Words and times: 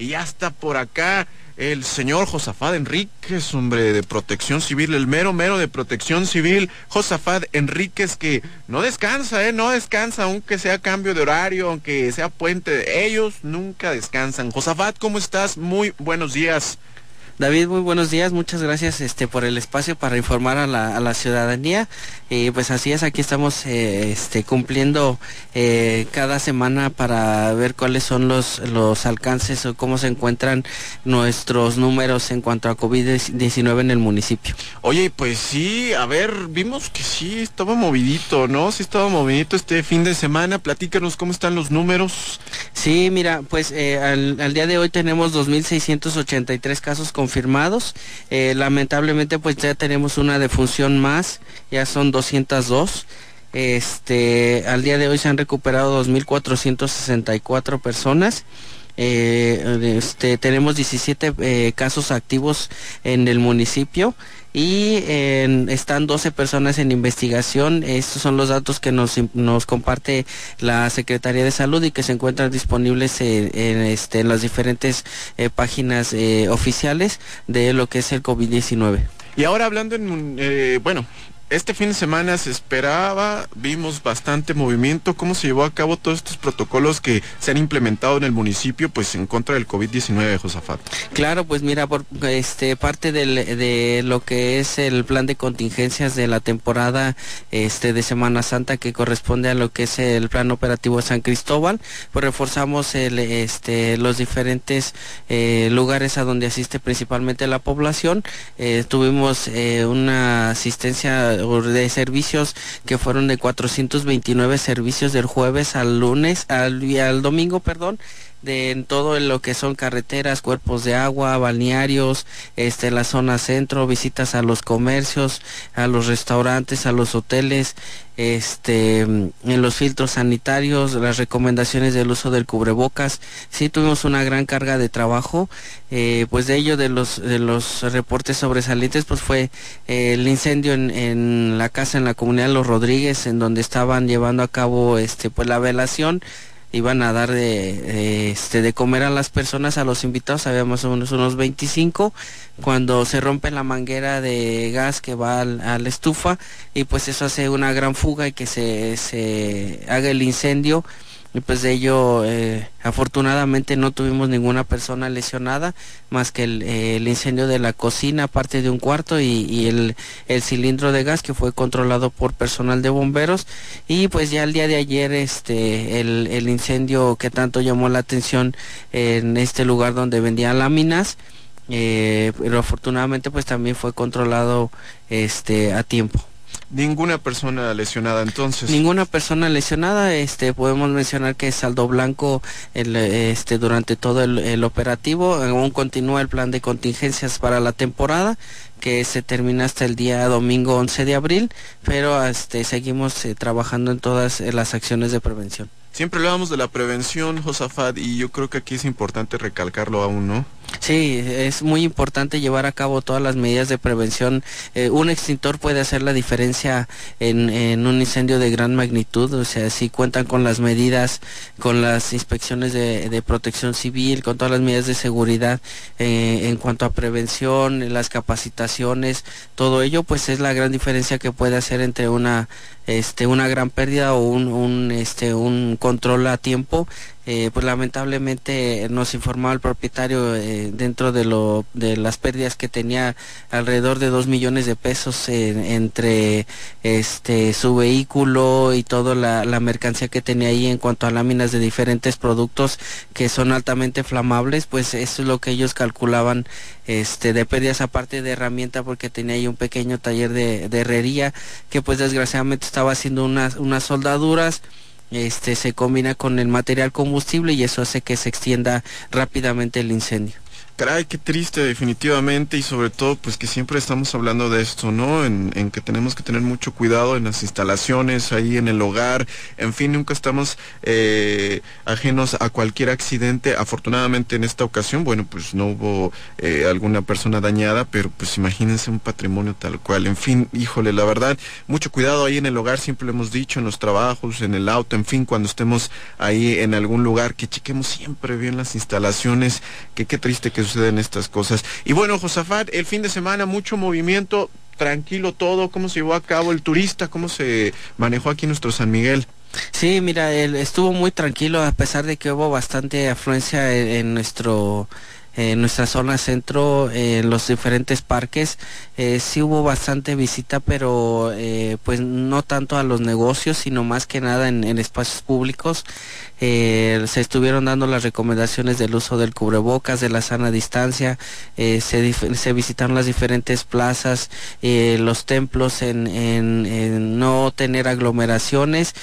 Y 0.00 0.08
ya 0.08 0.22
está 0.22 0.48
por 0.48 0.78
acá 0.78 1.28
el 1.58 1.84
señor 1.84 2.26
Josafat 2.26 2.74
Enríquez, 2.74 3.52
hombre 3.52 3.92
de 3.92 4.02
protección 4.02 4.62
civil, 4.62 4.94
el 4.94 5.06
mero 5.06 5.34
mero 5.34 5.58
de 5.58 5.68
protección 5.68 6.26
civil, 6.26 6.70
Josafat 6.88 7.44
Enríquez, 7.52 8.16
que 8.16 8.42
no 8.66 8.80
descansa, 8.80 9.46
¿eh? 9.46 9.52
No 9.52 9.68
descansa, 9.68 10.22
aunque 10.22 10.58
sea 10.58 10.78
cambio 10.78 11.12
de 11.12 11.20
horario, 11.20 11.68
aunque 11.68 12.10
sea 12.12 12.30
puente, 12.30 13.04
ellos 13.04 13.40
nunca 13.42 13.90
descansan. 13.90 14.50
Josafat, 14.50 14.96
¿cómo 14.98 15.18
estás? 15.18 15.58
Muy 15.58 15.92
buenos 15.98 16.32
días. 16.32 16.78
David, 17.40 17.68
muy 17.68 17.80
buenos 17.80 18.10
días, 18.10 18.32
muchas 18.32 18.62
gracias 18.62 19.00
este, 19.00 19.26
por 19.26 19.46
el 19.46 19.56
espacio 19.56 19.96
para 19.96 20.18
informar 20.18 20.58
a 20.58 20.66
la, 20.66 21.14
ciudadanía. 21.14 21.88
Y 22.28 22.50
pues 22.50 22.70
así 22.70 22.92
es, 22.92 23.02
aquí 23.02 23.22
estamos 23.22 23.64
eh, 23.64 24.12
este, 24.12 24.44
cumpliendo 24.44 25.18
eh, 25.54 26.06
cada 26.12 26.38
semana 26.38 26.90
para 26.90 27.54
ver 27.54 27.74
cuáles 27.74 28.04
son 28.04 28.28
los, 28.28 28.58
los 28.58 29.06
alcances 29.06 29.64
o 29.64 29.72
cómo 29.72 29.96
se 29.96 30.08
encuentran 30.08 30.64
nuestros 31.06 31.78
números 31.78 32.30
en 32.30 32.42
cuanto 32.42 32.68
a 32.68 32.76
COVID-19 32.76 33.80
en 33.80 33.90
el 33.90 33.98
municipio. 33.98 34.54
Oye, 34.82 35.08
pues 35.08 35.38
sí, 35.38 35.94
a 35.94 36.04
ver, 36.04 36.48
vimos 36.50 36.90
que 36.90 37.02
sí, 37.02 37.38
estaba 37.38 37.74
movidito, 37.74 38.48
¿no? 38.48 38.70
Sí 38.70 38.82
estaba 38.82 39.08
movidito 39.08 39.56
este 39.56 39.82
fin 39.82 40.04
de 40.04 40.14
semana. 40.14 40.58
Platícanos 40.58 41.16
cómo 41.16 41.32
están 41.32 41.54
los 41.54 41.70
números. 41.70 42.38
Sí, 42.80 43.10
mira, 43.10 43.42
pues 43.46 43.72
eh, 43.72 43.98
al, 43.98 44.54
día 44.54 44.66
de 44.66 44.78
hoy 44.78 44.88
tenemos 44.88 45.34
2.683 45.34 46.80
casos 46.80 47.12
con 47.12 47.24
confirmados. 47.24 47.94
Eh, 48.30 48.54
lamentablemente 48.56 49.38
pues 49.38 49.56
ya 49.56 49.74
tenemos 49.74 50.16
una 50.16 50.38
defunción 50.38 50.98
más, 50.98 51.40
ya 51.70 51.84
son 51.84 52.10
202. 52.10 53.06
Este, 53.52 54.64
al 54.66 54.82
día 54.82 54.96
de 54.96 55.08
hoy 55.08 55.18
se 55.18 55.28
han 55.28 55.36
recuperado 55.36 56.02
2.464 56.02 57.82
personas. 57.82 58.46
Eh, 58.96 59.96
este, 59.96 60.38
tenemos 60.38 60.76
17 60.76 61.34
eh, 61.38 61.72
casos 61.74 62.10
activos 62.10 62.70
en 63.04 63.28
el 63.28 63.38
municipio 63.38 64.14
y 64.52 64.96
están 65.68 66.08
12 66.08 66.32
personas 66.32 66.78
en 66.78 66.90
investigación. 66.90 67.84
Estos 67.84 68.22
son 68.22 68.36
los 68.36 68.48
datos 68.48 68.80
que 68.80 68.90
nos, 68.90 69.14
nos 69.32 69.64
comparte 69.64 70.26
la 70.58 70.90
Secretaría 70.90 71.44
de 71.44 71.52
Salud 71.52 71.82
y 71.84 71.92
que 71.92 72.02
se 72.02 72.12
encuentran 72.12 72.50
disponibles 72.50 73.20
en, 73.20 73.78
este, 73.82 74.24
las 74.24 74.42
diferentes 74.42 75.04
eh, 75.38 75.50
páginas 75.54 76.14
oficiales 76.48 77.20
de 77.46 77.72
lo 77.72 77.86
que 77.86 78.00
es 78.00 78.10
el 78.12 78.22
COVID-19. 78.22 78.98
Y 79.36 79.44
ahora 79.44 79.66
hablando 79.66 79.94
en, 79.94 80.80
bueno, 80.82 81.06
este 81.50 81.74
fin 81.74 81.88
de 81.88 81.94
semana 81.94 82.38
se 82.38 82.50
esperaba, 82.50 83.48
vimos 83.56 84.02
bastante 84.02 84.54
movimiento, 84.54 85.14
cómo 85.14 85.34
se 85.34 85.48
llevó 85.48 85.64
a 85.64 85.74
cabo 85.74 85.96
todos 85.96 86.18
estos 86.18 86.36
protocolos 86.36 87.00
que 87.00 87.22
se 87.40 87.50
han 87.50 87.56
implementado 87.56 88.16
en 88.16 88.24
el 88.24 88.32
municipio, 88.32 88.88
pues 88.88 89.16
en 89.16 89.26
contra 89.26 89.56
del 89.56 89.66
COVID-19, 89.66 90.38
Josafat. 90.38 90.80
Claro, 91.12 91.44
pues 91.44 91.62
mira, 91.62 91.88
por 91.88 92.04
este 92.22 92.76
parte 92.76 93.10
de 93.10 94.02
lo 94.04 94.24
que 94.24 94.60
es 94.60 94.78
el 94.78 95.04
plan 95.04 95.26
de 95.26 95.34
contingencias 95.34 96.14
de 96.14 96.28
la 96.28 96.38
temporada 96.38 97.16
este 97.50 97.92
de 97.92 98.02
Semana 98.02 98.42
Santa 98.42 98.76
que 98.76 98.92
corresponde 98.92 99.50
a 99.50 99.54
lo 99.54 99.72
que 99.72 99.84
es 99.84 99.98
el 99.98 100.28
plan 100.28 100.50
operativo 100.52 101.02
San 101.02 101.20
Cristóbal, 101.20 101.80
pues 102.12 102.24
reforzamos 102.24 102.94
este 102.94 103.96
los 103.96 104.18
diferentes 104.18 104.94
eh, 105.28 105.68
lugares 105.72 106.16
a 106.16 106.24
donde 106.24 106.46
asiste 106.46 106.78
principalmente 106.78 107.46
la 107.46 107.58
población. 107.58 108.22
Eh, 108.58 108.84
tuvimos 108.86 109.48
eh, 109.48 109.84
una 109.86 110.50
asistencia 110.50 111.39
de 111.40 111.88
servicios 111.88 112.54
que 112.86 112.98
fueron 112.98 113.28
de 113.28 113.38
429 113.38 114.58
servicios 114.58 115.12
del 115.12 115.26
jueves 115.26 115.76
al 115.76 116.00
lunes, 116.00 116.44
al, 116.48 116.82
al 116.98 117.22
domingo, 117.22 117.60
perdón, 117.60 117.98
de 118.42 118.70
en 118.70 118.84
todo 118.84 119.18
lo 119.20 119.40
que 119.40 119.54
son 119.54 119.74
carreteras, 119.74 120.40
cuerpos 120.40 120.84
de 120.84 120.94
agua, 120.94 121.36
balnearios, 121.38 122.26
este 122.56 122.90
la 122.90 123.04
zona 123.04 123.38
centro, 123.38 123.86
visitas 123.86 124.34
a 124.34 124.42
los 124.42 124.62
comercios, 124.62 125.42
a 125.74 125.86
los 125.86 126.06
restaurantes, 126.06 126.86
a 126.86 126.92
los 126.92 127.14
hoteles, 127.14 127.76
este 128.16 129.00
en 129.00 129.32
los 129.44 129.74
filtros 129.76 130.12
sanitarios, 130.12 130.94
las 130.94 131.16
recomendaciones 131.16 131.94
del 131.94 132.10
uso 132.10 132.30
del 132.30 132.46
cubrebocas. 132.46 133.20
Sí 133.50 133.68
tuvimos 133.68 134.04
una 134.04 134.24
gran 134.24 134.46
carga 134.46 134.78
de 134.78 134.88
trabajo, 134.88 135.48
eh, 135.90 136.26
pues 136.30 136.46
de 136.46 136.56
ello 136.56 136.76
de 136.76 136.88
los 136.88 137.20
de 137.20 137.38
los 137.38 137.82
reportes 137.92 138.38
sobresalientes, 138.38 139.04
pues 139.04 139.20
fue 139.20 139.50
eh, 139.88 140.14
el 140.14 140.26
incendio 140.28 140.74
en, 140.74 140.90
en 140.90 141.58
la 141.58 141.68
casa 141.68 141.98
en 141.98 142.04
la 142.04 142.14
comunidad 142.14 142.48
Los 142.48 142.66
Rodríguez, 142.66 143.26
en 143.26 143.38
donde 143.38 143.60
estaban 143.60 144.08
llevando 144.08 144.42
a 144.42 144.48
cabo 144.48 144.98
este 144.98 145.30
pues 145.30 145.48
la 145.48 145.58
velación 145.58 146.22
iban 146.72 147.02
a 147.02 147.12
dar 147.12 147.30
de, 147.30 148.30
este, 148.30 148.62
de 148.62 148.72
comer 148.72 149.02
a 149.02 149.10
las 149.10 149.28
personas, 149.28 149.78
a 149.78 149.84
los 149.84 150.04
invitados, 150.04 150.46
había 150.46 150.64
más 150.64 150.84
o 150.84 150.90
menos 150.90 151.10
unos 151.12 151.36
25, 151.36 152.12
cuando 152.60 153.04
se 153.04 153.20
rompe 153.20 153.50
la 153.50 153.62
manguera 153.62 154.20
de 154.20 154.70
gas 154.72 155.00
que 155.00 155.14
va 155.14 155.40
a 155.40 155.44
la 155.44 155.88
estufa 155.88 156.38
y 156.74 156.84
pues 156.84 157.08
eso 157.08 157.24
hace 157.24 157.48
una 157.48 157.72
gran 157.72 157.94
fuga 157.94 158.28
y 158.28 158.32
que 158.32 158.46
se, 158.46 158.96
se 158.96 159.84
haga 159.88 160.10
el 160.10 160.22
incendio 160.22 160.84
y 161.32 161.40
pues 161.40 161.62
de 161.62 161.72
ello 161.72 162.24
eh, 162.24 162.68
afortunadamente 162.82 163.76
no 163.76 163.92
tuvimos 163.92 164.28
ninguna 164.28 164.64
persona 164.64 165.08
lesionada 165.08 165.74
más 166.10 166.32
que 166.32 166.44
el, 166.44 166.62
eh, 166.62 166.96
el, 166.96 167.06
incendio 167.06 167.46
de 167.46 167.58
la 167.58 167.72
cocina 167.72 168.26
parte 168.26 168.62
de 168.62 168.70
un 168.70 168.78
cuarto 168.78 169.20
y, 169.20 169.66
el, 169.66 169.94
cilindro 170.42 170.90
de 170.90 171.04
gas 171.04 171.22
que 171.22 171.34
fue 171.34 171.52
controlado 171.52 172.10
por 172.10 172.32
personal 172.32 172.82
de 172.82 172.88
bomberos. 172.88 173.46
Y 173.86 174.08
pues 174.08 174.30
ya 174.30 174.42
el 174.42 174.52
día 174.52 174.66
de 174.66 174.76
ayer 174.76 175.12
este 175.12 176.00
el, 176.00 176.26
el 176.26 176.48
incendio 176.48 177.16
que 177.16 177.30
tanto 177.30 177.60
llamó 177.60 177.88
la 177.88 178.00
atención 178.00 178.56
en 178.92 179.36
este 179.36 179.64
lugar 179.64 179.94
donde 179.94 180.20
vendían 180.20 180.58
láminas 180.58 181.16
eh, 181.72 182.32
pero 182.36 182.58
afortunadamente 182.58 183.30
pues 183.30 183.44
también 183.44 183.76
fue 183.76 183.92
controlado 183.92 184.72
este 185.08 185.72
a 185.72 185.84
tiempo 185.84 186.20
Ninguna 186.70 187.18
persona 187.18 187.74
lesionada 187.74 188.22
entonces. 188.22 188.70
Ninguna 188.70 189.04
persona 189.04 189.48
lesionada, 189.48 190.14
este 190.14 190.54
podemos 190.54 190.88
mencionar 190.90 191.34
que 191.34 191.50
saldo 191.50 191.88
blanco 191.88 192.42
el, 192.74 192.94
este 192.94 193.58
durante 193.58 193.96
todo 193.96 194.22
el, 194.22 194.38
el, 194.38 194.62
operativo, 194.62 195.34
aún 195.34 195.70
continúa 195.70 196.20
el 196.20 196.28
plan 196.28 196.52
de 196.52 196.60
contingencias 196.60 197.40
para 197.40 197.58
la 197.58 197.72
temporada 197.72 198.38
que 198.80 199.04
se 199.04 199.22
termina 199.22 199.64
hasta 199.64 199.84
el 199.84 199.94
día 199.94 200.26
domingo 200.26 200.76
11 200.76 201.04
de 201.04 201.14
abril, 201.14 201.50
pero 201.84 202.24
este 202.24 202.64
seguimos 202.64 203.24
eh, 203.24 203.34
trabajando 203.34 203.90
en 203.90 204.00
todas 204.00 204.40
eh, 204.40 204.52
las 204.52 204.74
acciones 204.74 205.12
de 205.12 205.20
prevención. 205.20 205.68
Siempre 205.92 206.18
hablamos 206.20 206.48
de 206.50 206.56
la 206.56 206.68
prevención, 206.68 207.42
Josafat, 207.42 207.98
y 207.98 208.16
yo 208.16 208.30
creo 208.30 208.48
que 208.48 208.58
aquí 208.58 208.76
es 208.76 208.84
importante 208.84 209.38
recalcarlo 209.38 210.02
aún, 210.02 210.28
¿no? 210.28 210.46
Sí, 210.78 211.22
es 211.26 211.62
muy 211.62 211.82
importante 211.82 212.40
llevar 212.40 212.64
a 212.64 212.72
cabo 212.72 213.02
todas 213.02 213.20
las 213.20 213.36
medidas 213.36 213.68
de 213.68 213.76
prevención. 213.76 214.42
Eh, 214.74 214.88
un 214.88 215.10
extintor 215.10 215.58
puede 215.58 215.80
hacer 215.80 216.02
la 216.02 216.12
diferencia 216.12 216.88
en, 217.18 217.86
un 217.86 218.00
incendio 218.00 218.38
de 218.38 218.50
gran 218.50 218.74
magnitud, 218.74 219.32
o 219.34 219.44
sea, 219.44 219.68
si 219.68 219.90
cuentan 219.90 220.24
con 220.26 220.44
las 220.44 220.60
medidas, 220.60 221.20
con 221.58 221.82
las 221.82 222.12
inspecciones 222.12 222.72
de, 222.72 223.22
protección 223.26 223.74
civil, 223.74 224.22
con 224.22 224.38
todas 224.38 224.50
las 224.52 224.60
medidas 224.60 224.86
de 224.86 224.94
seguridad 224.94 225.60
eh, 225.98 226.48
en 226.48 226.56
cuanto 226.56 226.84
a 226.86 226.90
prevención, 226.90 227.92
las 227.92 228.08
capacitaciones, 228.08 229.24
todo 229.54 229.82
ello, 229.82 230.02
pues 230.02 230.28
es 230.28 230.40
la 230.40 230.52
gran 230.52 230.72
diferencia 230.72 231.18
que 231.18 231.32
puede 231.32 231.56
hacer 231.56 231.80
entre 231.80 232.08
una 232.08 232.48
este 232.86 233.26
una 233.26 233.46
gran 233.46 233.70
pérdida 233.70 234.14
o 234.14 234.20
un 234.20 234.90
este 234.90 235.34
un 235.34 235.76
control 235.78 236.26
a 236.26 236.38
tiempo 236.38 236.88
eh, 237.26 237.50
pues 237.52 237.66
lamentablemente 237.66 238.88
nos 238.90 239.12
informaba 239.12 239.52
el 239.52 239.60
propietario 239.60 240.34
eh, 240.34 240.70
dentro 240.72 241.12
de 241.12 241.26
lo 241.26 241.66
de 241.74 241.98
las 241.98 242.16
pérdidas 242.16 242.56
que 242.56 242.68
tenía 242.68 243.14
alrededor 243.50 243.98
de 243.98 244.08
dos 244.08 244.26
millones 244.26 244.64
de 244.64 244.74
pesos 244.74 245.28
en, 245.28 245.62
entre 245.62 246.46
este 246.82 247.52
su 247.52 247.76
vehículo 247.76 248.72
y 248.72 248.82
toda 248.84 249.14
la, 249.14 249.44
la, 249.44 249.60
mercancía 249.60 250.08
que 250.08 250.22
tenía 250.22 250.48
ahí 250.48 250.66
en 250.66 250.78
cuanto 250.78 251.06
a 251.06 251.10
láminas 251.10 251.52
de 251.52 251.58
diferentes 251.58 252.16
productos 252.16 252.78
que 253.12 253.28
son 253.28 253.52
altamente 253.52 254.02
flamables 254.02 254.64
pues 254.64 254.94
eso 254.94 255.20
es 255.20 255.28
lo 255.28 255.40
que 255.40 255.50
ellos 255.50 255.74
calculaban 255.74 256.46
este 256.86 257.34
de 257.34 257.44
pérdidas 257.44 257.82
aparte 257.82 258.22
de 258.22 258.30
herramienta 258.30 258.82
porque 258.82 259.10
tenía 259.10 259.34
ahí 259.34 259.46
un 259.46 259.56
pequeño 259.56 259.98
taller 259.98 260.30
de, 260.32 260.70
de 260.70 260.80
herrería 260.80 261.34
que 261.68 261.82
pues 261.82 261.98
desgraciadamente 261.98 262.64
estaba 262.64 262.92
haciendo 262.92 263.26
unas 263.26 263.56
unas 263.56 263.84
soldaduras 263.84 264.62
este 265.10 265.56
se 265.56 265.72
combina 265.72 266.14
con 266.14 266.38
el 266.38 266.48
material 266.48 266.92
combustible 266.92 267.52
y 267.52 267.64
eso 267.64 267.82
hace 267.82 268.00
que 268.00 268.16
se 268.16 268.28
extienda 268.28 268.84
rápidamente 269.10 269.80
el 269.80 269.90
incendio. 269.90 270.36
Caray, 270.80 271.04
qué 271.04 271.18
triste 271.18 271.62
definitivamente 271.62 272.56
y 272.56 272.62
sobre 272.62 272.88
todo 272.88 273.14
pues 273.14 273.36
que 273.36 273.46
siempre 273.46 273.78
estamos 273.78 274.14
hablando 274.14 274.48
de 274.48 274.62
esto, 274.62 274.90
¿no? 274.90 275.26
En, 275.26 275.70
que 275.70 275.82
tenemos 275.82 276.14
que 276.14 276.22
tener 276.22 276.40
mucho 276.40 276.72
cuidado 276.72 277.18
en 277.18 277.24
las 277.24 277.42
instalaciones, 277.42 278.32
ahí 278.32 278.56
en 278.56 278.66
el 278.66 278.80
hogar, 278.80 279.26
en 279.58 279.74
fin, 279.74 279.92
nunca 279.92 280.14
estamos 280.14 280.56
eh, 280.82 281.60
ajenos 281.84 282.34
a 282.40 282.48
cualquier 282.48 282.88
accidente. 282.88 283.56
Afortunadamente 283.58 284.36
en 284.36 284.42
esta 284.42 284.64
ocasión, 284.64 285.04
bueno, 285.04 285.26
pues 285.28 285.52
no 285.52 285.66
hubo 285.66 286.14
eh, 286.38 286.64
alguna 286.66 287.02
persona 287.02 287.42
dañada, 287.42 287.84
pero 287.84 288.08
pues 288.08 288.38
imagínense 288.38 288.90
un 288.90 289.00
patrimonio 289.00 289.54
tal 289.58 289.80
cual. 289.80 290.06
En 290.06 290.16
fin, 290.16 290.48
híjole, 290.54 290.94
la 290.94 291.04
verdad, 291.04 291.36
mucho 291.66 291.92
cuidado 291.92 292.24
ahí 292.24 292.38
en 292.38 292.46
el 292.46 292.56
hogar, 292.56 292.78
siempre 292.78 293.04
lo 293.04 293.12
hemos 293.12 293.32
dicho, 293.32 293.58
en 293.58 293.66
los 293.66 293.78
trabajos, 293.78 294.40
en 294.40 294.54
el 294.54 294.66
auto, 294.66 294.96
en 294.96 295.04
fin, 295.04 295.26
cuando 295.26 295.46
estemos 295.46 295.90
ahí 296.16 296.58
en 296.58 296.72
algún 296.72 297.04
lugar, 297.04 297.34
que 297.34 297.48
chequemos 297.48 297.86
siempre 297.86 298.38
bien 298.38 298.56
las 298.56 298.74
instalaciones, 298.74 299.62
que 299.94 300.06
qué 300.06 300.16
triste 300.16 300.50
que 300.50 300.69
estas 300.76 301.28
cosas. 301.28 301.64
Y 301.84 301.92
bueno, 301.92 302.18
Josafat, 302.18 302.68
el 302.72 302.86
fin 302.86 303.02
de 303.02 303.08
semana 303.08 303.46
mucho 303.46 303.76
movimiento, 303.76 304.50
tranquilo 304.76 305.32
todo, 305.32 305.70
cómo 305.70 305.88
se 305.88 305.96
llevó 305.96 306.14
a 306.14 306.22
cabo 306.22 306.52
el 306.52 306.62
turista, 306.62 307.08
cómo 307.08 307.28
se 307.28 307.74
manejó 307.98 308.30
aquí 308.30 308.46
nuestro 308.46 308.72
San 308.72 308.90
Miguel. 308.90 309.26
Sí, 309.72 310.00
mira, 310.00 310.32
él 310.32 310.54
estuvo 310.54 310.92
muy 310.92 311.10
tranquilo 311.10 311.62
a 311.62 311.72
pesar 311.72 312.06
de 312.06 312.16
que 312.16 312.32
hubo 312.32 312.50
bastante 312.50 313.10
afluencia 313.10 313.72
en 313.74 314.14
nuestro 314.14 314.88
en 315.36 315.60
nuestra 315.60 315.86
zona 315.86 316.18
centro, 316.18 316.90
en 316.90 317.30
los 317.30 317.46
diferentes 317.46 318.02
parques, 318.02 318.58
eh, 319.02 319.18
sí 319.18 319.40
hubo 319.40 319.62
bastante 319.62 320.14
visita, 320.14 320.60
pero 320.60 321.32
eh, 321.34 321.78
pues 321.84 322.02
no 322.02 322.42
tanto 322.42 322.76
a 322.76 322.82
los 322.82 323.00
negocios, 323.00 323.56
sino 323.56 323.82
más 323.82 324.06
que 324.06 324.20
nada 324.20 324.46
en, 324.48 324.78
espacios 324.78 325.22
públicos. 325.22 325.86
Eh, 326.42 327.02
se 327.06 327.22
estuvieron 327.22 327.64
dando 327.64 327.86
las 327.86 328.02
recomendaciones 328.02 328.76
del 328.76 328.94
uso 328.94 329.16
del 329.16 329.32
cubrebocas, 329.32 330.00
de 330.00 330.10
la 330.10 330.20
sana 330.20 330.50
distancia, 330.50 331.18
se, 331.56 332.12
se, 332.12 332.52
visitaron 332.52 332.94
las 332.94 333.06
diferentes 333.06 333.64
plazas, 333.64 334.30
los 334.62 335.24
templos 335.24 335.80
en, 335.80 336.06
en, 336.06 337.18
no 337.18 337.52
tener 337.56 337.88
aglomeraciones. 337.88 338.94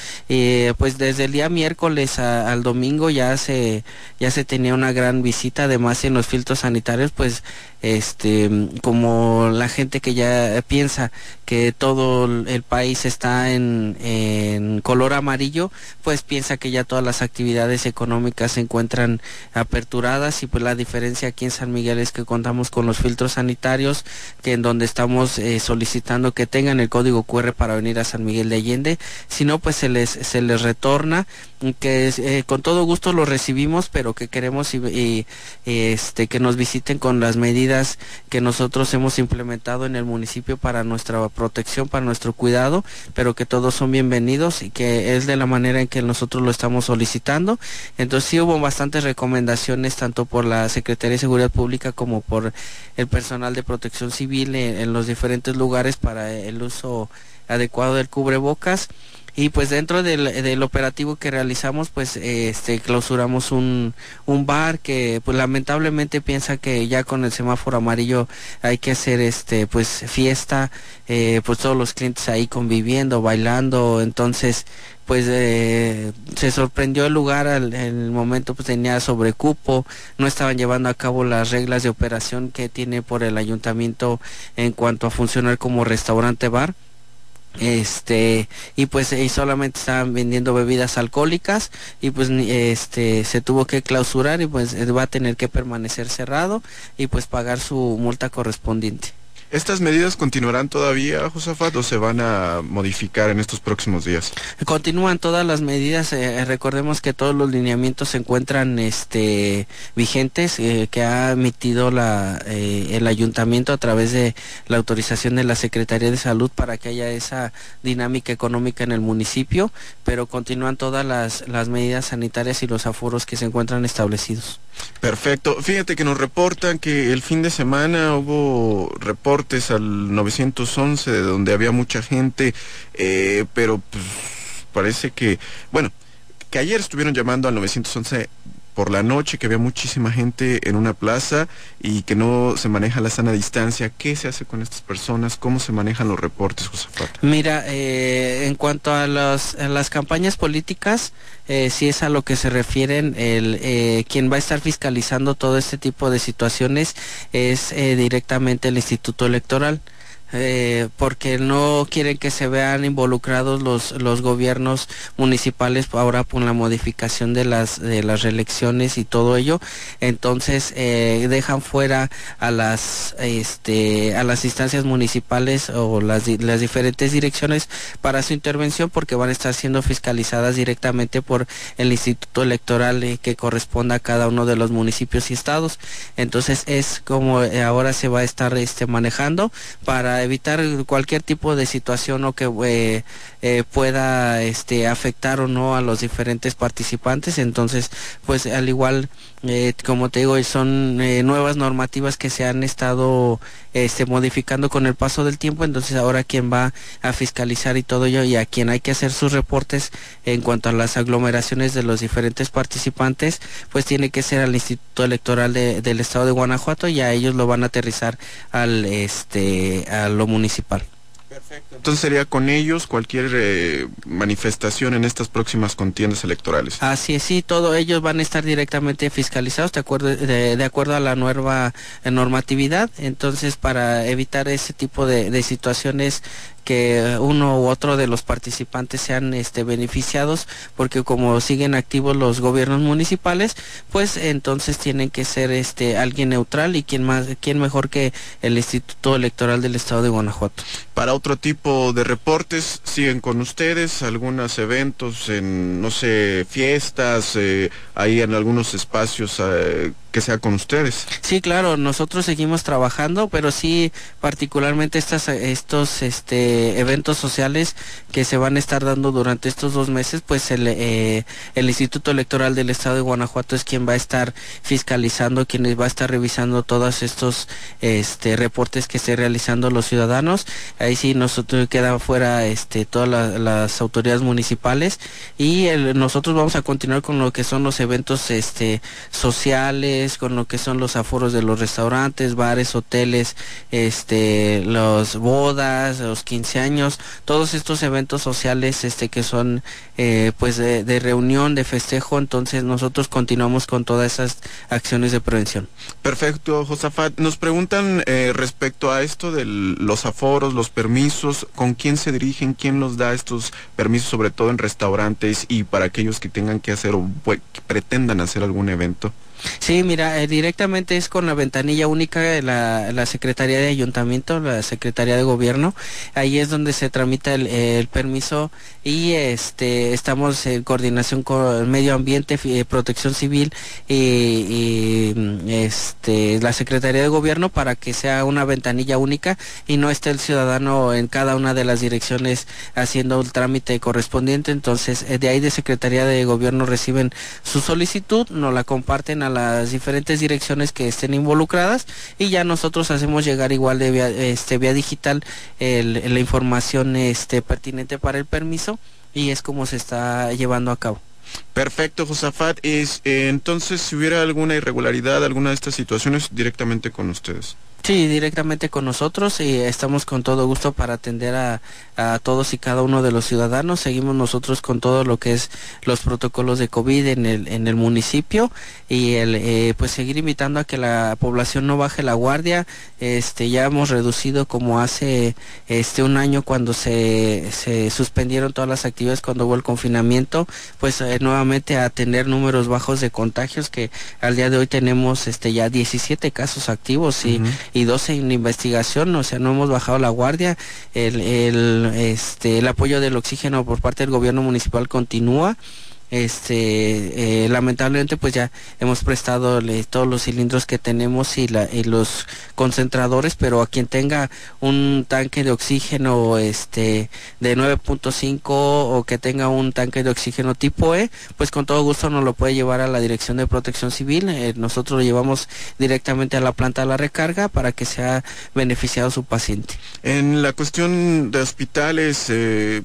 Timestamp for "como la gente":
8.81-10.00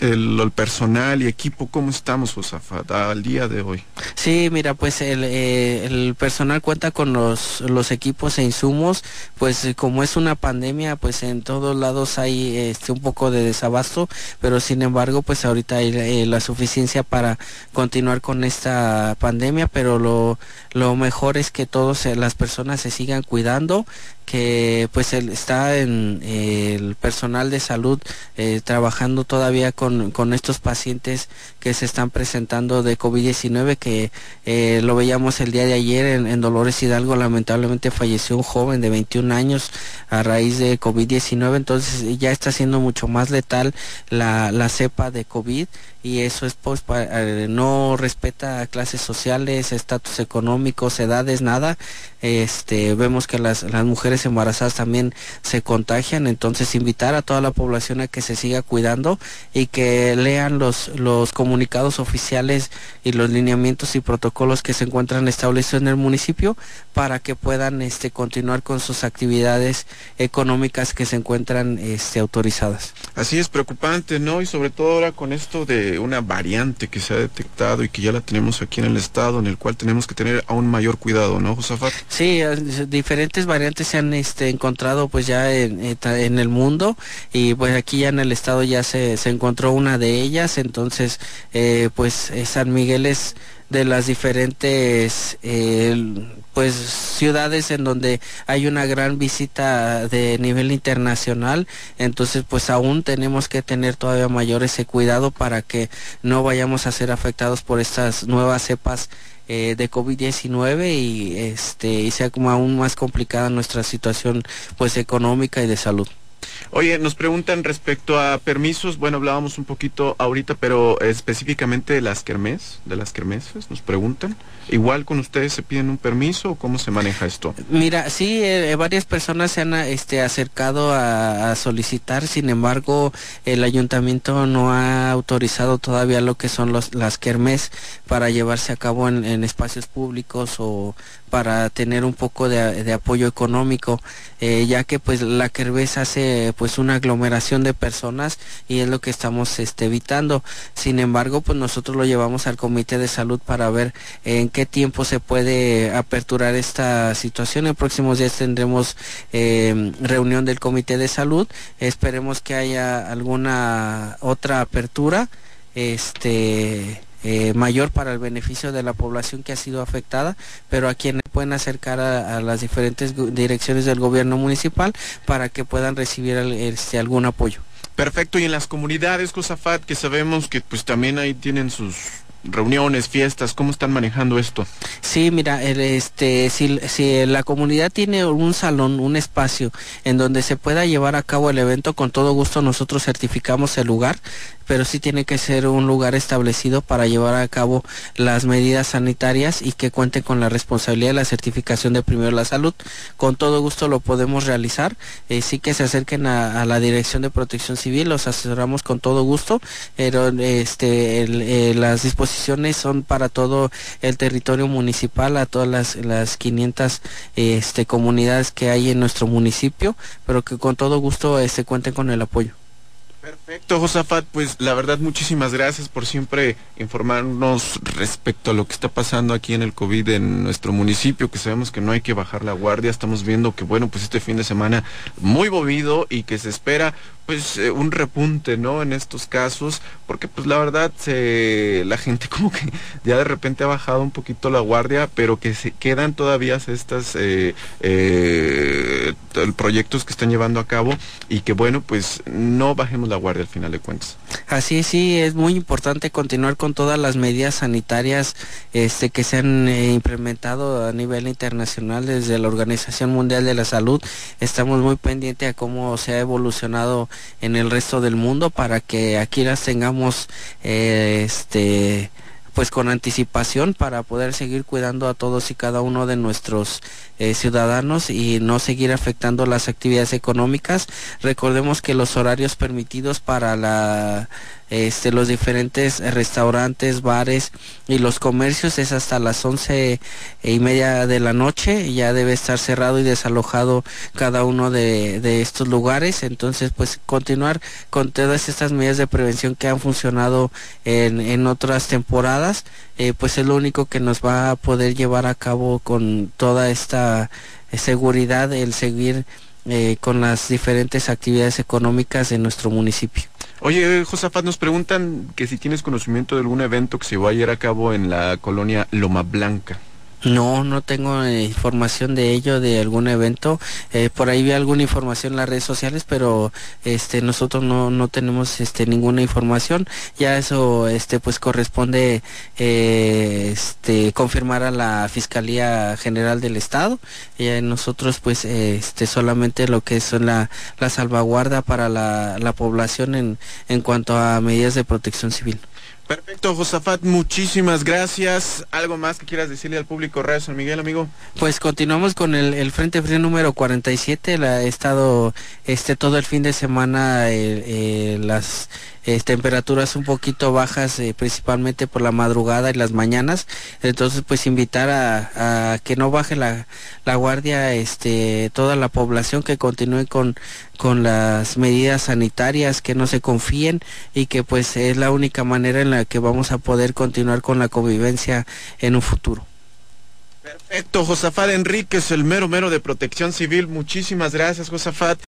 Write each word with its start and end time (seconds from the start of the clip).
el, 0.00 0.52
personal 0.54 1.22
y 1.22 1.26
equipo, 1.26 1.66
¿cómo 1.66 1.90
estamos, 1.90 2.32
Josafat, 2.32 2.90
al 2.90 3.22
día 3.22 3.48
de 3.48 3.62
hoy? 3.62 3.82
Sí, 4.14 4.48
mira, 4.50 4.74
pues 4.74 5.00
el, 5.00 5.24
eh, 5.24 5.86
el 5.86 6.14
personal 6.14 6.60
cuenta 6.60 6.90
con 6.90 7.12
los, 7.12 7.60
los 7.62 7.90
equipos 7.90 8.38
e 8.38 8.42
insumos, 8.42 9.04
pues 9.38 9.64
eh, 9.64 9.74
como 9.74 10.02
es 10.02 10.16
una 10.16 10.34
pandemia, 10.34 10.96
pues 10.96 11.22
en 11.22 11.42
todos 11.42 11.76
lados 11.76 12.18
hay 12.18 12.56
este, 12.56 12.92
un 12.92 13.00
poco 13.00 13.30
de 13.30 13.42
desabasto, 13.42 14.08
pero 14.40 14.60
sin 14.60 14.82
embargo, 14.82 15.22
pues 15.22 15.44
ahorita 15.44 15.76
hay 15.76 15.96
eh, 15.96 16.26
la 16.26 16.40
suficiencia 16.40 17.02
para 17.02 17.38
continuar 17.72 18.20
con 18.20 18.44
esta 18.44 19.16
pandemia, 19.18 19.66
pero 19.68 19.98
lo, 19.98 20.38
lo 20.72 20.96
mejor 20.96 21.36
es 21.36 21.50
que 21.50 21.66
todas 21.66 22.06
las 22.06 22.34
personas 22.34 22.80
se 22.80 22.90
sigan 22.90 23.22
cuidando, 23.22 23.86
que 24.24 24.88
pues 24.92 25.12
él 25.12 25.28
está 25.28 25.76
en 25.76 26.20
el 26.22 26.94
personal 26.94 27.50
de 27.50 27.60
salud 27.60 28.00
eh, 28.36 28.60
trabajando 28.64 29.24
todavía 29.24 29.53
con, 29.72 30.10
con, 30.10 30.34
estos 30.34 30.58
pacientes 30.58 31.28
que 31.64 31.72
se 31.72 31.86
están 31.86 32.10
presentando 32.10 32.82
de 32.82 32.98
COVID-19 32.98 33.78
que 33.78 34.12
eh, 34.44 34.82
lo 34.84 34.94
veíamos 34.96 35.40
el 35.40 35.50
día 35.50 35.64
de 35.64 35.72
ayer 35.72 36.04
en, 36.04 36.40
Dolores 36.42 36.82
Hidalgo. 36.82 37.16
Lamentablemente 37.16 37.90
falleció 37.90 38.36
un 38.36 38.42
joven 38.42 38.82
de 38.82 38.90
21 38.90 39.34
años 39.34 39.70
a 40.10 40.22
raíz 40.22 40.58
de 40.58 40.78
COVID-19 40.78 41.56
entonces 41.56 42.18
ya 42.18 42.32
está 42.32 42.52
siendo 42.52 42.80
mucho 42.80 43.08
más 43.08 43.30
letal 43.30 43.74
la, 44.10 44.52
la 44.52 44.68
cepa 44.68 45.10
de 45.10 45.24
COVID 45.24 45.66
y 46.04 46.20
eso 46.20 46.44
es 46.44 46.52
pues 46.52 46.84
eh, 46.90 47.46
no 47.48 47.96
respeta 47.96 48.66
clases 48.66 49.00
sociales, 49.00 49.72
estatus 49.72 50.20
económicos, 50.20 51.00
edades, 51.00 51.40
nada. 51.40 51.78
Este, 52.20 52.94
vemos 52.94 53.26
que 53.26 53.38
las, 53.38 53.62
las 53.62 53.86
mujeres 53.86 54.26
embarazadas 54.26 54.74
también 54.74 55.14
se 55.40 55.62
contagian, 55.62 56.26
entonces 56.26 56.74
invitar 56.74 57.14
a 57.14 57.22
toda 57.22 57.40
la 57.40 57.52
población 57.52 58.02
a 58.02 58.06
que 58.06 58.20
se 58.20 58.36
siga 58.36 58.60
cuidando 58.60 59.18
y 59.54 59.66
que 59.66 60.14
lean 60.14 60.58
los, 60.58 60.88
los 60.88 61.32
comunicados 61.32 61.53
comunicados 61.54 62.00
oficiales 62.00 62.72
y 63.04 63.12
los 63.12 63.30
lineamientos 63.30 63.94
y 63.94 64.00
protocolos 64.00 64.60
que 64.60 64.72
se 64.72 64.82
encuentran 64.82 65.28
establecidos 65.28 65.82
en 65.82 65.88
el 65.88 65.94
municipio 65.94 66.56
para 66.92 67.20
que 67.20 67.36
puedan 67.36 67.80
este, 67.80 68.10
continuar 68.10 68.64
con 68.64 68.80
sus 68.80 69.04
actividades 69.04 69.86
económicas 70.18 70.94
que 70.94 71.06
se 71.06 71.14
encuentran 71.14 71.78
este, 71.78 72.18
autorizadas. 72.18 72.92
Así 73.14 73.38
es 73.38 73.48
preocupante, 73.48 74.18
¿no? 74.18 74.42
Y 74.42 74.46
sobre 74.46 74.70
todo 74.70 74.94
ahora 74.94 75.12
con 75.12 75.32
esto 75.32 75.64
de 75.64 76.00
una 76.00 76.20
variante 76.20 76.88
que 76.88 76.98
se 76.98 77.14
ha 77.14 77.18
detectado 77.18 77.84
y 77.84 77.88
que 77.88 78.02
ya 78.02 78.10
la 78.10 78.20
tenemos 78.20 78.60
aquí 78.60 78.80
en 78.80 78.86
el 78.86 78.96
estado, 78.96 79.38
en 79.38 79.46
el 79.46 79.56
cual 79.56 79.76
tenemos 79.76 80.08
que 80.08 80.16
tener 80.16 80.42
aún 80.48 80.66
mayor 80.66 80.98
cuidado, 80.98 81.38
¿no, 81.38 81.54
Josafat? 81.54 81.92
Sí, 82.08 82.42
diferentes 82.88 83.46
variantes 83.46 83.86
se 83.86 83.98
han 83.98 84.12
este, 84.12 84.48
encontrado 84.48 85.06
pues 85.06 85.28
ya 85.28 85.54
en, 85.54 85.96
en, 86.02 86.38
el 86.40 86.48
mundo 86.48 86.96
y 87.32 87.54
pues 87.54 87.76
aquí 87.76 87.98
ya 87.98 88.08
en 88.08 88.18
el 88.18 88.32
estado 88.32 88.64
ya 88.64 88.82
se, 88.82 89.16
se 89.16 89.30
encontró 89.30 89.70
una 89.70 89.98
de 89.98 90.20
ellas, 90.20 90.58
entonces 90.58 91.20
eh, 91.52 91.90
pues 91.94 92.30
eh, 92.30 92.46
San 92.46 92.72
Miguel 92.72 93.06
es 93.06 93.36
de 93.70 93.84
las 93.84 94.06
diferentes 94.06 95.38
eh, 95.42 96.28
pues 96.52 96.74
ciudades 96.74 97.70
en 97.70 97.82
donde 97.84 98.20
hay 98.46 98.66
una 98.66 98.86
gran 98.86 99.18
visita 99.18 100.06
de 100.06 100.38
nivel 100.38 100.70
internacional 100.70 101.66
entonces 101.98 102.44
pues 102.48 102.70
aún 102.70 103.02
tenemos 103.02 103.48
que 103.48 103.62
tener 103.62 103.96
todavía 103.96 104.28
mayor 104.28 104.62
ese 104.62 104.84
cuidado 104.84 105.30
para 105.30 105.62
que 105.62 105.88
no 106.22 106.42
vayamos 106.42 106.86
a 106.86 106.92
ser 106.92 107.10
afectados 107.10 107.62
por 107.62 107.80
estas 107.80 108.26
nuevas 108.26 108.62
cepas 108.62 109.10
de 109.48 109.90
COVID-19 109.90 110.94
y 110.94 111.36
este 111.36 111.88
y 111.88 112.10
sea 112.10 112.30
como 112.30 112.50
aún 112.50 112.78
más 112.78 112.96
complicada 112.96 113.50
nuestra 113.50 113.82
situación 113.82 114.42
pues 114.78 114.96
económica 114.96 115.62
y 115.62 115.66
de 115.66 115.76
salud. 115.76 116.08
Oye, 116.70 116.98
nos 116.98 117.14
preguntan 117.14 117.64
respecto 117.64 118.18
a 118.18 118.38
permisos, 118.38 118.98
bueno, 118.98 119.18
hablábamos 119.18 119.58
un 119.58 119.64
poquito 119.64 120.16
ahorita, 120.18 120.54
pero 120.54 121.00
específicamente 121.00 121.94
de 121.94 122.00
las 122.00 122.22
kermés, 122.22 122.80
de 122.84 122.96
las 122.96 123.12
kermeses, 123.12 123.70
nos 123.70 123.80
preguntan. 123.80 124.36
Igual 124.68 125.04
con 125.04 125.18
ustedes 125.18 125.52
se 125.52 125.62
piden 125.62 125.90
un 125.90 125.98
permiso 125.98 126.50
o 126.50 126.54
cómo 126.54 126.78
se 126.78 126.90
maneja 126.90 127.26
esto? 127.26 127.54
Mira, 127.68 128.10
sí, 128.10 128.42
eh, 128.42 128.74
varias 128.76 129.04
personas 129.04 129.52
se 129.52 129.60
han 129.60 129.74
este, 129.74 130.22
acercado 130.22 130.92
a, 130.92 131.54
solicitar, 131.54 132.26
sin 132.26 132.50
embargo, 132.50 133.12
el 133.44 133.62
ayuntamiento 133.62 134.46
no 134.46 134.72
ha 134.72 135.10
autorizado 135.10 135.78
todavía 135.78 136.20
lo 136.20 136.34
que 136.34 136.48
son 136.48 136.72
los, 136.72 136.94
las 136.94 137.16
kermés 137.16 137.70
para 138.08 138.30
llevarse 138.30 138.72
a 138.72 138.76
cabo 138.76 139.08
en 139.08 139.44
espacios 139.44 139.86
públicos 139.86 140.56
o 140.58 140.94
para 141.34 141.68
tener 141.68 142.04
un 142.04 142.12
poco 142.12 142.48
de, 142.48 142.92
apoyo 142.92 143.26
económico, 143.26 144.00
eh, 144.40 144.66
ya 144.68 144.84
que 144.84 145.00
pues 145.00 145.20
la 145.20 145.48
Kermés 145.48 145.98
hace 145.98 146.54
pues 146.56 146.78
una 146.78 146.94
aglomeración 146.94 147.64
de 147.64 147.74
personas 147.74 148.38
y 148.68 148.78
es 148.78 148.88
lo 148.88 149.00
que 149.00 149.10
estamos 149.10 149.58
este, 149.58 149.86
evitando. 149.86 150.44
Sin 150.74 151.00
embargo, 151.00 151.40
pues 151.40 151.58
nosotros 151.58 151.96
lo 151.96 152.04
llevamos 152.04 152.46
al 152.46 152.56
Comité 152.56 152.98
de 152.98 153.08
Salud 153.08 153.40
para 153.44 153.68
ver 153.70 153.94
en 154.24 154.48
qué 154.54 154.66
tiempo 154.66 155.04
se 155.04 155.18
puede 155.18 155.94
aperturar 155.94 156.54
esta 156.54 157.14
situación. 157.16 157.66
En 157.66 157.74
próximos 157.74 158.18
días 158.18 158.34
tendremos 158.34 158.96
eh, 159.32 159.92
reunión 160.00 160.44
del 160.44 160.60
Comité 160.60 160.96
de 160.96 161.08
Salud. 161.08 161.48
Esperemos 161.80 162.40
que 162.40 162.54
haya 162.54 163.10
alguna 163.10 164.16
otra 164.20 164.60
apertura. 164.60 165.28
Este 165.74 167.02
eh, 167.24 167.52
mayor 167.54 167.90
para 167.90 168.12
el 168.12 168.20
beneficio 168.20 168.70
de 168.70 168.84
la 168.84 168.92
población 168.92 169.42
que 169.42 169.52
ha 169.52 169.56
sido 169.56 169.82
afectada, 169.82 170.36
pero 170.70 170.88
a 170.88 170.94
quienes 170.94 171.22
pueden 171.32 171.52
acercar 171.52 171.98
a, 171.98 172.40
las 172.40 172.60
diferentes 172.60 173.14
direcciones 173.34 173.86
del 173.86 173.98
gobierno 173.98 174.36
municipal 174.36 174.92
para 175.26 175.48
que 175.48 175.64
puedan 175.64 175.96
recibir 175.96 176.36
este, 176.36 177.00
algún 177.00 177.24
apoyo. 177.24 177.60
Perfecto, 177.96 178.38
y 178.38 178.44
en 178.44 178.52
las 178.52 178.68
comunidades, 178.68 179.32
Josafat, 179.32 179.82
que 179.82 179.96
sabemos 179.96 180.48
que 180.48 180.60
pues 180.60 180.84
también 180.84 181.18
ahí 181.18 181.34
tienen 181.34 181.70
sus 181.70 182.23
reuniones, 182.44 183.08
fiestas, 183.08 183.54
¿cómo 183.54 183.70
están 183.70 183.92
manejando 183.92 184.38
esto? 184.38 184.66
Sí, 185.00 185.30
mira, 185.30 185.62
este, 185.62 186.50
si, 186.50 186.78
la 187.26 187.42
comunidad 187.42 187.90
tiene 187.90 188.24
un 188.26 188.54
salón, 188.54 189.00
un 189.00 189.16
espacio 189.16 189.70
en 190.04 190.18
donde 190.18 190.42
se 190.42 190.56
pueda 190.56 190.86
llevar 190.86 191.16
a 191.16 191.22
cabo 191.22 191.50
el 191.50 191.58
evento, 191.58 191.94
con 191.94 192.10
todo 192.10 192.32
gusto 192.32 192.62
nosotros 192.62 193.04
certificamos 193.04 193.76
el 193.78 193.86
lugar 193.86 194.16
pero 194.66 194.84
sí 194.84 194.98
tiene 194.98 195.24
que 195.24 195.38
ser 195.38 195.66
un 195.66 195.86
lugar 195.86 196.14
establecido 196.14 196.80
para 196.80 197.06
llevar 197.06 197.34
a 197.34 197.48
cabo 197.48 197.84
las 198.16 198.44
medidas 198.44 198.88
sanitarias 198.88 199.62
y 199.62 199.72
que 199.72 199.90
cuente 199.90 200.22
con 200.22 200.40
la 200.40 200.48
responsabilidad 200.48 201.10
de 201.10 201.14
la 201.14 201.24
certificación 201.24 201.92
de 201.92 202.02
primero 202.02 202.30
la 202.30 202.44
salud. 202.44 202.74
Con 203.16 203.36
todo 203.36 203.60
gusto 203.60 203.88
lo 203.88 204.00
podemos 204.00 204.44
realizar. 204.46 204.96
Eh, 205.28 205.42
sí 205.42 205.58
que 205.58 205.74
se 205.74 205.84
acerquen 205.84 206.26
a, 206.26 206.64
la 206.64 206.80
Dirección 206.80 207.22
de 207.22 207.30
Protección 207.30 207.76
Civil, 207.76 208.08
los 208.08 208.26
asesoramos 208.26 208.82
con 208.82 209.00
todo 209.00 209.22
gusto, 209.22 209.60
pero 209.96 210.28
este, 210.28 211.24
eh, 211.24 211.74
las 211.74 212.02
disposiciones 212.02 212.33
son 212.34 213.02
para 213.02 213.28
todo 213.28 213.70
el 214.02 214.16
territorio 214.16 214.68
municipal, 214.68 215.36
a 215.36 215.46
todas 215.46 215.68
las, 215.68 215.96
las 215.96 216.36
500 216.36 217.00
este, 217.36 217.86
comunidades 217.86 218.50
que 218.50 218.70
hay 218.70 218.90
en 218.90 219.00
nuestro 219.00 219.26
municipio, 219.26 219.96
pero 220.26 220.42
que 220.42 220.58
con 220.58 220.76
todo 220.76 220.98
gusto 220.98 221.38
este, 221.38 221.64
cuenten 221.64 221.94
con 221.94 222.10
el 222.10 222.22
apoyo. 222.22 222.52
Perfecto, 223.24 223.80
Josafat, 223.80 224.26
pues 224.32 224.56
la 224.58 224.74
verdad 224.74 224.98
muchísimas 224.98 225.54
gracias 225.54 225.88
por 225.88 226.04
siempre 226.04 226.56
informarnos 226.76 227.80
respecto 227.82 228.50
a 228.50 228.54
lo 228.54 228.66
que 228.66 228.74
está 228.74 228.88
pasando 228.88 229.32
aquí 229.32 229.54
en 229.54 229.62
el 229.62 229.72
COVID 229.72 230.10
en 230.10 230.44
nuestro 230.44 230.74
municipio, 230.74 231.30
que 231.30 231.38
sabemos 231.38 231.70
que 231.70 231.80
no 231.80 231.92
hay 231.92 232.02
que 232.02 232.12
bajar 232.12 232.44
la 232.44 232.52
guardia, 232.52 232.90
estamos 232.90 233.24
viendo 233.24 233.54
que 233.54 233.64
bueno, 233.64 233.88
pues 233.88 234.04
este 234.04 234.20
fin 234.20 234.36
de 234.36 234.44
semana 234.44 234.84
muy 235.16 235.48
movido 235.48 236.06
y 236.10 236.24
que 236.24 236.36
se 236.36 236.50
espera 236.50 236.92
pues 237.26 237.56
eh, 237.56 237.70
un 237.70 237.90
repunte, 237.90 238.56
¿no? 238.56 238.82
En 238.82 238.92
estos 238.92 239.26
casos, 239.26 239.80
porque 240.06 240.28
pues 240.28 240.46
la 240.46 240.58
verdad 240.58 240.92
se, 240.96 241.82
la 241.86 241.96
gente 241.96 242.28
como 242.34 242.50
que 242.50 242.70
ya 243.04 243.16
de 243.16 243.24
repente 243.24 243.64
ha 243.64 243.68
bajado 243.68 244.02
un 244.02 244.10
poquito 244.10 244.50
la 244.50 244.60
guardia, 244.60 245.08
pero 245.14 245.38
que 245.38 245.54
se 245.54 245.70
quedan 245.70 246.14
todavía 246.14 246.54
estas 246.66 247.16
eh, 247.16 247.54
eh, 247.80 249.14
proyectos 249.56 250.04
que 250.04 250.12
están 250.12 250.30
llevando 250.30 250.60
a 250.60 250.66
cabo 250.66 250.94
y 251.28 251.40
que 251.40 251.52
bueno, 251.52 251.80
pues 251.80 252.22
no 252.26 252.74
bajemos 252.74 253.08
la 253.08 253.13
guardia 253.16 253.42
al 253.42 253.48
final 253.48 253.72
de 253.72 253.78
cuentas. 253.78 254.16
Así 254.48 254.78
es, 254.78 254.86
sí, 254.86 255.18
es 255.18 255.34
muy 255.34 255.54
importante 255.54 256.10
continuar 256.10 256.56
con 256.56 256.74
todas 256.74 256.98
las 256.98 257.16
medidas 257.16 257.56
sanitarias 257.56 258.36
este, 258.72 259.10
que 259.10 259.24
se 259.24 259.38
han 259.38 259.68
implementado 259.68 260.86
a 260.86 260.92
nivel 260.92 261.28
internacional 261.28 262.06
desde 262.06 262.38
la 262.38 262.48
Organización 262.48 263.10
Mundial 263.10 263.44
de 263.44 263.54
la 263.54 263.64
Salud. 263.64 264.02
Estamos 264.40 264.80
muy 264.80 264.96
pendientes 264.96 265.50
a 265.50 265.54
cómo 265.54 265.96
se 265.96 266.14
ha 266.14 266.20
evolucionado 266.20 267.08
en 267.40 267.56
el 267.56 267.70
resto 267.70 268.00
del 268.00 268.16
mundo 268.16 268.50
para 268.50 268.80
que 268.80 269.18
aquí 269.18 269.44
las 269.44 269.62
tengamos 269.62 270.28
eh, 270.62 271.22
este 271.24 272.10
pues 272.54 272.70
con 272.70 272.88
anticipación 272.88 273.74
para 273.74 274.02
poder 274.02 274.32
seguir 274.32 274.64
cuidando 274.64 275.08
a 275.08 275.14
todos 275.14 275.50
y 275.50 275.54
cada 275.54 275.80
uno 275.80 276.06
de 276.06 276.16
nuestros 276.16 276.80
eh, 277.18 277.34
ciudadanos 277.34 278.10
y 278.10 278.38
no 278.40 278.58
seguir 278.58 278.92
afectando 278.92 279.44
las 279.44 279.68
actividades 279.68 280.12
económicas. 280.12 280.86
Recordemos 281.20 281.82
que 281.82 281.94
los 281.94 282.16
horarios 282.16 282.56
permitidos 282.56 283.20
para 283.20 283.56
la 283.56 284.28
este, 284.70 285.12
los 285.12 285.28
diferentes 285.28 286.00
restaurantes, 286.00 287.02
bares 287.02 287.52
y 287.86 287.98
los 287.98 288.18
comercios 288.18 288.78
es 288.78 288.92
hasta 288.92 289.18
las 289.18 289.44
once 289.44 290.00
y 290.42 290.58
media 290.58 291.06
de 291.06 291.20
la 291.20 291.32
noche. 291.32 291.92
Ya 291.92 292.12
debe 292.12 292.32
estar 292.32 292.58
cerrado 292.58 292.98
y 292.98 293.02
desalojado 293.02 293.84
cada 294.14 294.44
uno 294.44 294.70
de, 294.70 295.42
estos 295.42 295.68
lugares. 295.68 296.22
Entonces, 296.22 296.72
pues 296.74 297.00
continuar 297.06 297.60
con 297.90 298.12
todas 298.12 298.48
estas 298.48 298.72
medidas 298.72 298.96
de 298.96 299.06
prevención 299.06 299.54
que 299.54 299.68
han 299.68 299.80
funcionado 299.80 300.50
en, 300.84 301.46
otras 301.46 301.88
temporadas, 301.88 302.64
eh, 302.98 303.12
pues 303.12 303.38
es 303.38 303.46
lo 303.46 303.56
único 303.56 303.84
que 303.86 304.00
nos 304.00 304.20
va 304.22 304.50
a 304.50 304.56
poder 304.56 304.94
llevar 304.94 305.26
a 305.26 305.34
cabo 305.34 305.78
con 305.78 306.32
toda 306.36 306.70
esta 306.70 307.30
seguridad 307.72 308.52
el 308.52 308.72
seguir 308.72 309.24
eh, 309.66 309.96
con 310.00 310.20
las 310.20 310.48
diferentes 310.48 311.08
actividades 311.08 311.58
económicas 311.58 312.28
de 312.28 312.38
nuestro 312.38 312.70
municipio. 312.70 313.33
Oye, 313.66 314.04
Josafat, 314.04 314.44
nos 314.44 314.58
preguntan 314.58 315.28
que 315.34 315.46
si 315.46 315.56
tienes 315.56 315.82
conocimiento 315.82 316.34
de 316.34 316.42
algún 316.42 316.60
evento 316.60 316.98
que 316.98 317.06
se 317.06 317.16
va 317.16 317.30
a 317.30 317.32
llevar 317.32 317.54
a 317.54 317.58
cabo 317.58 317.94
en 317.94 318.10
la 318.10 318.36
colonia 318.36 318.86
Loma 318.90 319.22
Blanca. 319.22 319.80
No, 320.24 320.64
no 320.64 320.80
tengo 320.80 321.22
eh, 321.22 321.42
información 321.44 322.14
de 322.14 322.32
ello, 322.32 322.58
de 322.58 322.80
algún 322.80 323.08
evento. 323.08 323.60
Eh, 323.92 324.08
por 324.08 324.30
ahí 324.30 324.42
vi 324.42 324.52
alguna 324.52 324.82
información 324.82 325.34
en 325.34 325.36
las 325.36 325.48
redes 325.50 325.64
sociales, 325.64 326.04
pero 326.08 326.50
este 326.84 327.20
nosotros 327.20 327.62
no, 327.62 327.90
no 327.90 328.08
tenemos 328.08 328.60
este 328.62 328.86
ninguna 328.86 329.20
información. 329.20 329.86
Ya 330.18 330.38
eso 330.38 330.88
este 330.88 331.20
pues 331.20 331.38
corresponde 331.38 332.22
eh, 332.58 333.50
este 333.52 334.14
confirmar 334.14 334.62
a 334.62 334.70
la 334.70 335.10
Fiscalía 335.12 335.96
General 335.98 336.40
del 336.40 336.56
Estado. 336.56 336.98
Y 337.38 337.48
nosotros 337.62 338.20
pues 338.20 338.46
este 338.46 339.06
solamente 339.06 339.68
lo 339.68 339.82
que 339.82 339.96
es 339.96 340.12
la, 340.12 340.50
la 340.78 340.88
salvaguarda 340.88 341.60
para 341.60 341.90
la, 341.90 342.38
la 342.38 342.52
población 342.54 343.14
en, 343.14 343.38
en 343.68 343.82
cuanto 343.82 344.16
a 344.16 344.40
medidas 344.40 344.74
de 344.74 344.84
protección 344.84 345.32
civil. 345.32 345.60
Perfecto, 346.06 346.54
Josafat, 346.54 347.02
muchísimas 347.02 347.82
gracias. 347.82 348.66
¿Algo 348.70 348.98
más 348.98 349.18
que 349.18 349.24
quieras 349.24 349.48
decirle 349.48 349.78
al 349.78 349.86
público 349.86 350.22
Radio 350.22 350.40
San 350.42 350.54
Miguel, 350.54 350.78
amigo? 350.78 351.08
Pues 351.38 351.60
continuamos 351.60 352.12
con 352.12 352.34
el, 352.34 352.70
Frente 352.72 353.00
Frío 353.00 353.18
número 353.18 353.54
47. 353.54 354.36
La, 354.36 354.62
he 354.62 354.68
estado 354.68 355.32
este 355.64 355.96
todo 355.96 356.18
el 356.18 356.24
fin 356.24 356.42
de 356.42 356.52
semana 356.52 357.30
eh, 357.30 357.64
eh, 357.66 358.18
las 358.20 358.68
eh, 359.06 359.18
temperaturas 359.24 359.96
un 359.96 360.04
poquito 360.04 360.52
bajas, 360.52 361.00
principalmente 361.16 361.86
por 361.86 362.02
la 362.02 362.12
madrugada 362.12 362.70
y 362.70 362.74
las 362.74 362.92
mañanas. 362.92 363.46
Entonces, 363.82 364.22
pues 364.26 364.46
invitar 364.46 364.90
a, 364.90 365.78
que 365.82 365.96
no 365.96 366.10
baje 366.10 366.36
la, 366.36 366.66
la, 367.06 367.14
guardia 367.16 367.72
este, 367.72 368.50
toda 368.52 368.76
la 368.76 368.88
población, 368.88 369.42
que 369.42 369.56
continúe 369.56 370.06
con, 370.06 370.36
con 370.76 371.02
las 371.02 371.56
medidas 371.56 372.02
sanitarias, 372.02 372.82
que 372.82 372.94
no 372.94 373.06
se 373.06 373.20
confíen 373.20 373.80
y 374.14 374.26
que 374.26 374.42
pues 374.42 374.76
es 374.76 374.96
la 374.96 375.10
única 375.10 375.44
manera 375.44 375.80
en 375.80 375.90
la 375.90 376.04
que 376.04 376.18
vamos 376.18 376.52
a 376.52 376.58
poder 376.58 376.94
continuar 376.94 377.42
con 377.42 377.58
la 377.58 377.68
convivencia 377.68 378.46
en 378.78 378.96
un 378.96 379.02
futuro. 379.02 379.46
Perfecto, 380.42 381.06
Josafat 381.06 381.50
Enríquez, 381.50 382.10
el 382.10 382.22
mero 382.22 382.48
mero 382.48 382.68
de 382.68 382.78
protección 382.78 383.32
civil. 383.32 383.66
Muchísimas 383.66 384.34
gracias, 384.34 384.68
Josafat. 384.68 385.18